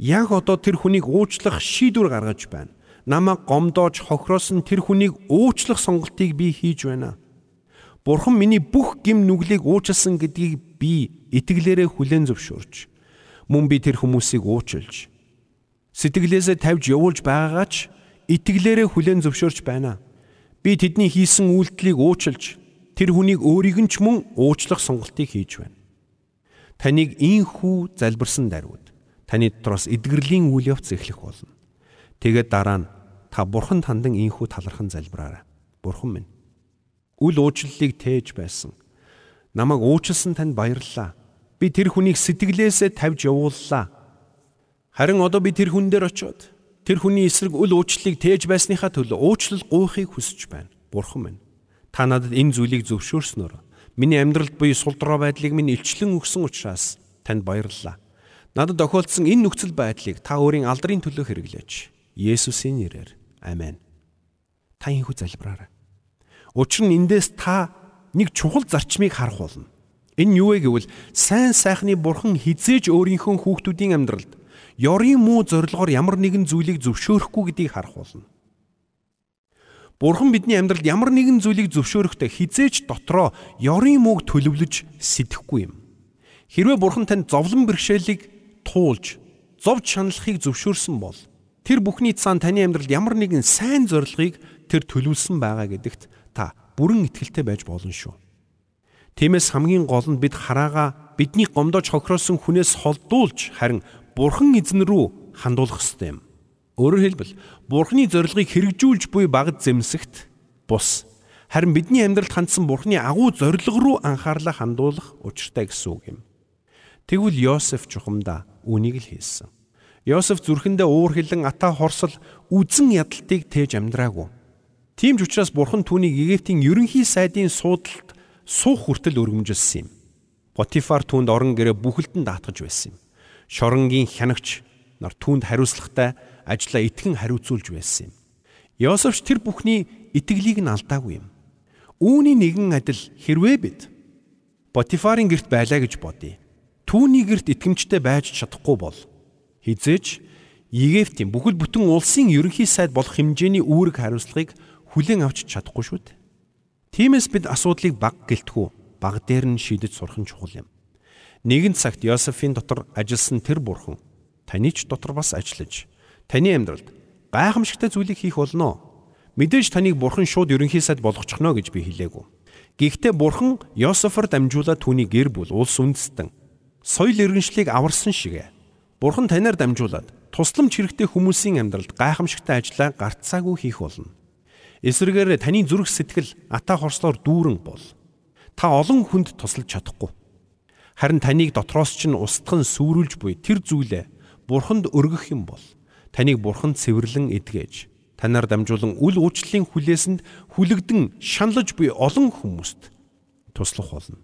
яг 0.00 0.32
одоо 0.32 0.56
тэр 0.56 0.80
хүнийг 0.80 1.04
уучлах 1.04 1.60
шийдвэр 1.60 2.08
гаргаж 2.08 2.48
байна. 2.48 2.72
Намайг 3.06 3.44
гомдоож 3.46 3.98
хохироосон 3.98 4.62
тэр 4.62 4.80
хүнийг 4.82 5.18
уучлах 5.26 5.78
сонголтыг 5.78 6.34
би 6.38 6.52
хийж 6.54 6.86
байна. 6.86 7.18
Бурхан 8.04 8.38
миний 8.38 8.62
бүх 8.62 9.02
гим 9.02 9.26
нүглийг 9.26 9.66
уучлсан 9.66 10.18
гэдгийг 10.18 10.78
би 10.78 11.10
итгэлээрээ 11.30 11.86
хүлээн 11.86 12.26
зөвшөөрч 12.30 12.90
мөн 13.50 13.66
би 13.66 13.78
тэр 13.82 13.98
хүмүүсийг 13.98 14.42
уучлж 14.46 15.12
Сэтгэлээсээ 15.92 16.56
тавьж 16.56 16.88
явуулж 16.88 17.20
байгаагаа 17.20 17.68
ч 17.68 17.92
итгэлээрээ 18.32 18.88
хүлээн 18.96 19.20
зөвшөөрч 19.28 19.60
байна. 19.60 20.00
Би 20.64 20.80
тэдний 20.80 21.12
хийсэн 21.12 21.52
үйлдэлийг 21.52 22.00
уучлж 22.00 22.56
тэр 22.96 23.12
хүнийг 23.12 23.44
өөрийг 23.44 23.76
нь 23.76 23.90
ч 23.92 24.00
мөн 24.00 24.24
уучлах 24.32 24.80
сонголтыг 24.80 25.36
хийж 25.36 25.60
байна. 25.60 25.76
Таныг 26.80 27.20
ийхүү 27.20 27.92
залбирсан 28.00 28.48
даруйд 28.48 28.88
таны 29.28 29.52
дотроос 29.52 29.84
эдгэрлийн 29.84 30.48
үйл 30.48 30.72
явц 30.72 30.96
эхлэх 30.96 31.20
болно. 31.20 31.52
Тэгээд 32.22 32.48
дараа 32.54 32.86
нь 32.86 32.90
та 33.34 33.42
бурхан 33.42 33.82
тандан 33.82 34.14
ийхүү 34.14 34.46
талархан 34.46 34.94
залбираарай. 34.94 35.42
Бурхан 35.82 36.22
минь 36.22 36.28
үл 37.18 37.34
уучлалыг 37.42 37.98
тээж 37.98 38.38
байсан. 38.38 38.70
Намайг 39.58 39.82
уучлсан 39.82 40.38
танд 40.38 40.54
баярлалаа. 40.54 41.18
Би 41.58 41.66
тэр 41.74 41.90
хүнийг 41.90 42.14
сэтгэлээсээ 42.14 42.94
тавьж 42.94 43.26
явууллаа 43.26 43.90
Харин 44.92 45.24
одоо 45.24 45.40
би 45.40 45.56
тэр 45.56 45.72
хүн 45.72 45.88
дээр 45.88 46.12
очиод 46.12 46.52
тэр 46.84 47.00
хүний 47.00 47.24
эсрэг 47.24 47.56
үл 47.56 47.72
уучлалыг 47.72 48.20
тээж 48.20 48.44
байсныхаа 48.44 48.92
төлөө 48.92 49.16
уучлал 49.16 49.64
гуйхыг 49.64 50.12
хүсэж 50.12 50.52
байна. 50.52 50.68
Бурхан 50.92 51.22
минь 51.24 51.40
та 51.88 52.04
надад 52.04 52.36
энэ 52.36 52.52
зүйлийг 52.52 52.84
зөвшөөрснөөр 52.84 53.56
миний 53.96 54.20
амьдралд 54.20 54.60
буй 54.60 54.76
сулдраа 54.76 55.16
байдлыг 55.16 55.56
минь 55.56 55.72
илчлэн 55.72 56.12
өгсөн 56.20 56.44
учраас 56.44 57.00
танд 57.24 57.40
баярлалаа. 57.40 57.96
Надад 58.52 58.76
тохиолдсон 58.76 59.24
энэ 59.24 59.48
нөхцөл 59.48 59.72
байдлыг 59.72 60.20
та 60.20 60.36
өөрийн 60.36 60.68
алдрын 60.68 61.00
төлөө 61.00 61.24
хэрэглээч. 61.24 61.91
Есүсийн 62.16 62.78
нэрээр. 62.80 63.16
Амен. 63.40 63.78
Та 64.78 64.90
инхүү 64.92 65.16
залбираарай. 65.16 65.68
Учир 66.54 66.84
нь 66.84 66.96
эндээс 66.96 67.38
та 67.38 67.72
нэг 68.12 68.32
чухал 68.36 68.64
зарчмыг 68.68 69.12
харах 69.16 69.40
болно. 69.40 69.66
Энэ 70.20 70.36
юу 70.36 70.52
вэ 70.52 70.60
гэвэл 70.60 70.90
сайн 71.16 71.56
сайхны 71.56 71.96
бурхан 71.96 72.36
хизээж 72.36 72.92
өөрийнхөө 72.92 73.40
хүүхдүүдийн 73.40 73.96
амьдралд 73.96 74.36
ёрийн 74.76 75.16
муу 75.16 75.40
зорилгоор 75.48 75.88
ямар 75.88 76.20
нэгэн 76.20 76.44
зүйлийг 76.44 76.84
зөвшөөрөхгүй 76.84 77.42
гэдгийг 77.48 77.72
харах 77.72 77.96
болно. 77.96 78.28
Бурхан 79.96 80.28
бидний 80.34 80.58
амьдралд 80.60 80.84
ямар 80.84 81.08
нэгэн 81.08 81.40
зүйлийг 81.40 81.72
зөвшөөрөхдөө 81.72 82.28
хизээч 82.28 82.90
дотроо 82.90 83.32
ёрийн 83.62 84.02
мууг 84.04 84.28
төлөвлөж 84.28 84.84
сэтгэхгүй 85.00 85.70
юм. 85.70 85.78
Хэрвээ 86.52 86.76
Бурхан 86.76 87.06
танд 87.08 87.30
зовлон 87.32 87.64
бэрхшээлийг 87.64 88.28
туулж, 88.66 89.16
зовж 89.62 89.84
шаналхыг 89.86 90.42
зөвшөөрсөн 90.42 90.98
бол 91.00 91.16
тэр 91.62 91.78
бүхний 91.80 92.14
цаана 92.14 92.42
таны 92.42 92.66
амьдралд 92.66 92.90
ямар 92.90 93.14
нэгэн 93.14 93.46
сайн 93.46 93.86
зорилгыг 93.86 94.38
тэр 94.66 94.82
төлөвлөсөн 94.86 95.38
байгаа 95.38 95.66
гэдэгт 95.70 96.10
та 96.34 96.54
бүрэн 96.76 97.06
итгэлтэй 97.06 97.44
байж 97.46 97.62
болно 97.66 97.92
шүү. 97.92 98.14
Тиймээс 99.16 99.52
хамгийн 99.52 99.86
гол 99.86 100.08
нь 100.08 100.18
бид 100.18 100.34
хараага 100.34 101.14
бидний 101.20 101.46
гомдож 101.46 101.92
хохироосон 101.92 102.40
хүнээс 102.40 102.80
холдуулж 102.80 103.52
харин 103.52 103.84
Бурхан 104.16 104.56
эзэн 104.56 104.84
рүү 104.84 105.36
хандуулах 105.36 105.80
ёстой 105.80 106.16
юм. 106.16 106.18
Өөрөөр 106.76 107.04
хэлбэл 107.04 107.32
Бурханы 107.68 108.08
зорилгыг 108.08 108.48
хэрэгжүүлж 108.48 109.12
буй 109.12 109.28
багд 109.28 109.60
зэмсэгт 109.60 110.28
бус. 110.68 111.04
Харин 111.52 111.76
бидний 111.76 112.04
амьдралд 112.04 112.32
хандсан 112.32 112.64
Бурханы 112.64 112.96
агуу 112.96 113.32
зорилго 113.32 113.76
руу 113.76 113.96
анхаарлаа 114.00 114.56
хандуулах 114.56 115.12
учиртай 115.20 115.68
гэсэн 115.68 115.92
үг 115.92 116.02
юм. 116.08 116.18
Тэгвэл 117.04 117.36
Йосеф 117.36 117.88
чухамдаа 117.88 118.48
үнийг 118.64 119.04
л 119.04 119.08
хийсэн. 119.12 119.52
Йосеф 120.06 120.42
зүрхэндээ 120.42 120.86
уур 120.86 121.14
хилэн 121.14 121.46
ата 121.46 121.70
хорсол 121.70 122.14
үзэн 122.50 122.90
ядалтыг 122.90 123.46
тээж 123.46 123.78
амьдраагүй. 123.78 124.26
Тийм 124.98 125.18
ч 125.18 125.26
учраас 125.26 125.54
Бурхан 125.54 125.86
түүнийг 125.86 126.14
Египтийн 126.14 126.62
ерөнхий 126.62 127.06
сайдын 127.06 127.48
суудалд 127.48 128.14
суух 128.44 128.90
хүртэл 128.90 129.22
өргөмжилсөн 129.22 129.86
юм. 129.86 129.88
Потифар 130.58 131.06
түүнд 131.06 131.30
орон 131.30 131.54
гэрээ 131.54 131.78
бүхэлдэн 131.78 132.26
даатгаж 132.26 132.58
байсан 132.66 132.92
юм 132.92 133.02
шоронгийн 133.52 134.08
хянагч 134.08 134.64
нар 134.96 135.12
түүнд 135.12 135.44
хариуцлагатай 135.44 136.16
ажлаа 136.48 136.80
итгэн 136.88 137.20
хариуцуулж 137.20 137.68
байсан 137.68 138.08
юм. 138.08 138.12
Йосефч 138.80 139.20
тэр 139.28 139.44
бүхний 139.44 139.84
итгэлийг 140.16 140.64
нь 140.64 140.72
алдаагүй 140.72 141.20
юм. 141.20 141.28
Үүний 142.00 142.32
нэгэн 142.32 142.72
адил 142.72 142.96
хэрвээ 142.96 143.56
бид 143.60 143.80
Ботифарын 144.72 145.28
герт 145.28 145.52
байлаа 145.52 145.84
гэж 145.84 146.00
бодъё. 146.00 146.40
Түүний 146.88 147.28
герт 147.28 147.52
итгэмжтэй 147.52 148.00
байж 148.00 148.32
чадахгүй 148.32 148.76
бол 148.80 148.96
хизээч 149.64 150.20
Египтийн 150.72 151.28
бүхэл 151.28 151.56
бүтэн 151.60 151.84
улсын 151.84 152.32
ерөнхий 152.32 152.64
сайд 152.64 152.96
болох 152.96 153.20
хэмжээний 153.20 153.60
үүрэг 153.60 154.00
хариуцлагыг 154.00 154.56
хүлээн 154.96 155.20
авч 155.28 155.44
чадахгүй 155.44 155.84
шүү 155.84 156.00
дээ. 156.00 156.16
Тиймээс 156.96 157.28
бид 157.28 157.44
асуудлыг 157.44 158.00
баг 158.00 158.16
гэлтгүү 158.24 158.66
баг 158.96 159.20
дээр 159.28 159.52
нь 159.52 159.60
шийдэж 159.60 159.92
сурах 159.92 160.16
нь 160.16 160.24
чухал 160.24 160.64
юм. 160.64 160.68
Нэгэн 161.44 161.76
цагт 161.76 162.00
Йосефийн 162.00 162.56
дотор 162.56 162.88
ажилласан 162.96 163.44
тэр 163.44 163.60
бурхан 163.60 164.00
таны 164.48 164.72
ч 164.72 164.88
дотор 164.88 165.12
бас 165.12 165.36
ажиллаж 165.36 165.90
таны 166.24 166.56
амьдралд 166.56 166.88
гайхамшигтай 167.32 167.90
зүйлийг 167.90 168.16
хийх 168.20 168.40
болно. 168.40 168.80
Мэдээж 169.36 169.72
таныг 169.72 170.00
бурхан 170.00 170.24
шууд 170.24 170.52
ерөнхий 170.52 170.80
сайд 170.80 171.00
болгочихно 171.00 171.52
гэж 171.52 171.72
би 171.72 171.84
хэлээгүй. 171.84 172.24
Гэхдээ 172.78 173.12
бурхан 173.12 173.60
Йосефор 173.74 174.28
дамжуулаад 174.28 174.80
түүний 174.80 175.08
гэр 175.08 175.28
бүл 175.28 175.52
улс 175.52 175.76
үндэстэн 175.80 176.32
соёл 176.80 177.16
иргэншлийг 177.16 177.68
аварсан 177.68 178.12
шиг 178.12 178.40
бурхан 179.02 179.26
танаар 179.26 179.58
дамжуулаад 179.58 180.06
тусламж 180.30 180.78
хэрэгтэй 180.78 181.10
хүмүүсийн 181.10 181.58
амьдралд 181.58 181.90
гайхамшигтай 181.98 182.62
ажлаа 182.62 182.94
гарцаагүй 182.94 183.66
хийх 183.66 183.82
болно. 183.82 184.14
Эсвэргээр 184.78 185.42
таны 185.42 185.66
зүрх 185.66 185.90
сэтгэл 185.90 186.30
ата 186.46 186.78
хорслоор 186.78 187.18
дүүрэн 187.18 187.58
бол 187.66 187.82
та 188.54 188.70
олон 188.70 189.02
хүнд 189.02 189.34
тусалж 189.34 189.66
чадахгүй. 189.66 190.14
Харин 190.94 191.18
таныг 191.18 191.50
дотроос 191.50 191.98
ч 191.98 192.06
нь 192.06 192.14
устган 192.14 192.62
сүрүүлж 192.62 193.18
буй 193.18 193.34
тэр 193.34 193.58
зүйлээ 193.58 194.06
бурханд 194.46 194.86
өргөх 194.94 195.34
юм 195.34 195.50
бол 195.50 195.62
таныг 196.14 196.38
бурханд 196.38 196.78
цэвэрлэн 196.78 197.34
эдгэж 197.34 197.90
танаар 198.22 198.46
дамжуулан 198.46 199.02
үл 199.02 199.18
уучлалын 199.18 199.66
хүлээсэнд 199.66 200.22
хүлэгдэн 200.54 201.18
шаналж 201.18 201.74
буй 201.74 201.90
олон 201.90 202.30
хүмүүст 202.30 202.94
туслах 203.50 203.90
болно. 203.90 204.22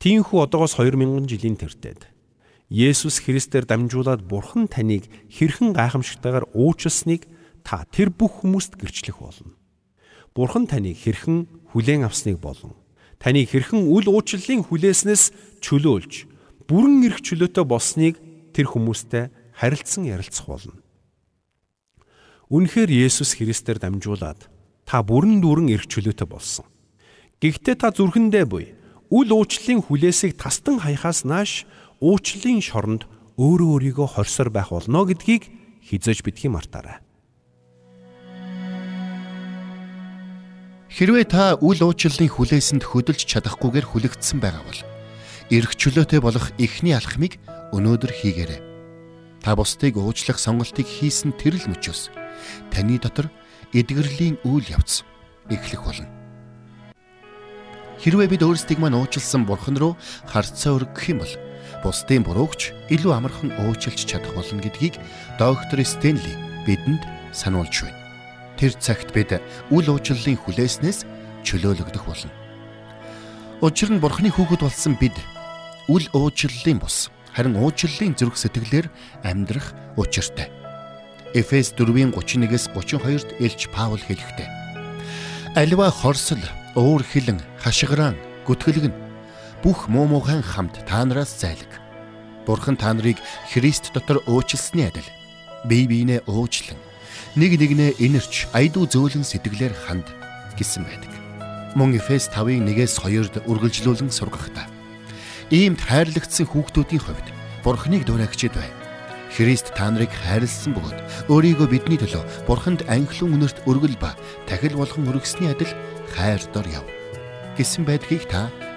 Тиймээс 0.00 0.32
одоогоос 0.32 0.80
2000 0.80 1.28
жилийн 1.28 1.60
тэртет 1.60 2.11
Есүс 2.72 3.20
Христээр 3.20 3.68
дамжуулаад 3.68 4.24
Бурхан 4.24 4.64
таныг 4.64 5.04
хэрхэн 5.28 5.76
гайхамшигтайгаар 5.76 6.48
уучлсныг 6.56 7.28
та 7.60 7.84
тэр 7.92 8.08
бүх 8.08 8.40
хүмүүст 8.40 8.80
гэрчлэх 8.80 9.20
болно. 9.20 9.52
Бурхан 10.32 10.64
таныг 10.64 10.96
хэрхэн 10.96 11.68
хүлээн 11.76 12.08
авсныг 12.08 12.40
болон 12.40 12.72
таныг 13.20 13.52
хэрхэн 13.52 13.92
үл 13.92 14.08
уучлалын 14.08 14.64
хүлээснээс 14.64 15.60
чөлөөлж 15.60 16.24
бүрэн 16.64 17.12
эрх 17.12 17.20
чөлөөтэй 17.20 17.64
болсныг 17.68 18.16
тэр 18.56 18.72
хүмүүстэй 18.72 19.28
харилцсан 19.52 20.08
ярилцах 20.08 20.48
болно. 20.48 20.80
Үнэхээр 22.48 22.88
Есүс 22.88 23.36
Христээр 23.36 23.84
дамжуулаад 23.84 24.48
та 24.88 25.04
бүрэн 25.04 25.44
дүүрэн 25.44 25.76
эрх 25.76 25.92
чөлөөтэй 25.92 26.24
болсон. 26.24 26.64
Гэхдээ 27.36 27.76
та 27.76 27.92
зүрхэндээ 27.92 28.44
буй 28.48 28.72
үл 29.12 29.28
уучлалын 29.28 29.84
хүлээсийг 29.84 30.40
тастан 30.40 30.80
хаяхаас 30.80 31.28
нааш 31.28 31.68
уучлалын 32.02 32.58
шоронд 32.58 33.06
өөрөө 33.38 33.70
өөрийгөө 33.78 34.08
хорсоор 34.18 34.50
байх 34.50 34.74
болно 34.74 35.06
гэдгийг 35.06 35.46
хизээж 35.86 36.26
битгий 36.26 36.50
мартаарай. 36.50 36.98
Хэрвээ 40.90 41.24
та 41.30 41.56
үл 41.62 41.78
уучлалын 41.78 42.28
хүлээсэнд 42.28 42.84
хөдөлж 42.84 43.24
чадахгүйгээр 43.24 43.86
хүлэгдсэн 43.86 44.38
байгаа 44.42 44.66
бол 44.66 44.80
эрх 45.48 45.72
чөлөөтэй 45.78 46.20
болох 46.20 46.52
эхний 46.60 46.92
алхмыг 46.92 47.40
өнөөдөр 47.72 48.12
хийгээрэй. 48.12 48.60
Та 49.40 49.56
бусдыг 49.56 49.96
уучлах 49.96 50.36
сонголтыг 50.36 50.84
хийсэн 50.84 51.32
тэр 51.38 51.56
л 51.56 51.70
мөчөөс 51.72 52.12
таны 52.68 53.00
дотор 53.00 53.32
эдгэрлийн 53.72 54.36
үйл 54.44 54.68
явц 54.68 55.06
эхлэх 55.48 55.80
болно. 55.80 56.10
Хэрвээ 58.02 58.28
бид 58.28 58.42
өөрсдийг 58.44 58.76
мань 58.76 58.98
уучлсан 58.98 59.48
бурхан 59.48 59.80
руу 59.80 59.96
харцаа 60.28 60.76
өргөх 60.76 61.08
юм 61.08 61.24
бол 61.24 61.32
бусдын 61.80 62.22
буруугч 62.22 62.76
илүү 62.92 63.12
амархан 63.16 63.50
уучлж 63.64 64.04
чадах 64.04 64.36
болно 64.36 64.60
гэдгийг 64.60 65.00
доктор 65.38 65.80
Стенли 65.84 66.36
бидэнд 66.66 67.02
сануулж 67.32 67.88
байна. 67.88 67.98
Тэр 68.60 68.76
цагт 68.78 69.10
бид 69.16 69.40
үл 69.72 69.86
уучлалын 69.88 70.36
хүлээснээс 70.36 71.08
чөлөөлөгдөх 71.42 72.04
болно. 72.04 72.30
Учир 73.64 73.90
нь 73.90 74.02
Бурхны 74.02 74.30
хүүхэд 74.30 74.62
болсон 74.62 74.94
бид 75.00 75.16
үл 75.88 76.06
уучлалын 76.12 76.78
бус 76.78 77.10
харин 77.34 77.56
уучлалын 77.56 78.14
зүрх 78.14 78.36
сэтгэлээр 78.36 78.86
амьдрах 79.24 79.72
учиртай. 79.96 80.50
Эфес 81.32 81.72
4:31-с 81.72 82.68
32-д 82.68 83.40
Элч 83.40 83.72
Паул 83.72 83.98
хэлэхдээ 83.98 84.62
Аливаа 85.54 85.90
хорсол, 85.90 86.40
уур 86.74 87.04
хилэн, 87.04 87.36
хашгираан, 87.60 88.16
гүтгэлгэн 88.48 88.92
бүх 89.62 89.86
муу 89.86 90.10
муухайн 90.10 90.42
хамт 90.42 90.82
та 90.86 91.06
нараас 91.06 91.38
зайлаг. 91.38 91.70
Бурхан 92.46 92.76
та 92.76 92.92
нарыг 92.92 93.16
Христ 93.46 93.94
дотор 93.94 94.18
уучлсны 94.26 94.90
адил 94.90 95.06
бие 95.64 95.86
биенээ 95.86 96.26
уучлан 96.26 96.78
нэг 97.38 97.54
нэгнээ 97.54 98.02
инэрч 98.02 98.50
айдуу 98.50 98.90
зөөлөн 98.90 99.22
сэтгэлээр 99.22 99.74
ханд 99.86 100.10
гэсэн 100.58 100.82
байдаг. 100.82 101.12
Мөн 101.78 101.94
Эфес 101.94 102.26
5-ын 102.34 102.66
1-ээс 102.66 102.98
2-д 102.98 103.46
үргэлжлүүлэн 103.46 104.10
сургахдаа 104.10 104.66
иймд 105.54 105.78
хайрлагдсан 105.78 106.50
хүүхдүүдийн 106.50 107.02
хувьд 107.06 107.28
Бурханыг 107.62 108.02
дуурайгчид 108.02 108.58
бай. 108.58 108.66
Христ 109.30 109.70
та 109.78 109.86
нарыг 109.88 110.10
хайрлсан 110.10 110.74
бөгөөд 110.74 111.30
өөрийгөө 111.30 111.68
бидний 111.70 111.96
төлөө 112.02 112.50
Бурханд 112.50 112.82
анхлан 112.90 113.38
үнэрт 113.38 113.62
өргөл 113.64 113.96
ба 113.96 114.12
тахил 114.50 114.76
болгон 114.76 115.08
өргөсний 115.08 115.48
адил 115.48 115.70
хайр 116.10 116.42
дор 116.52 116.66
яв. 116.68 116.84
гэсэн 117.56 117.86
байдгийг 117.86 118.28
та 118.28 118.50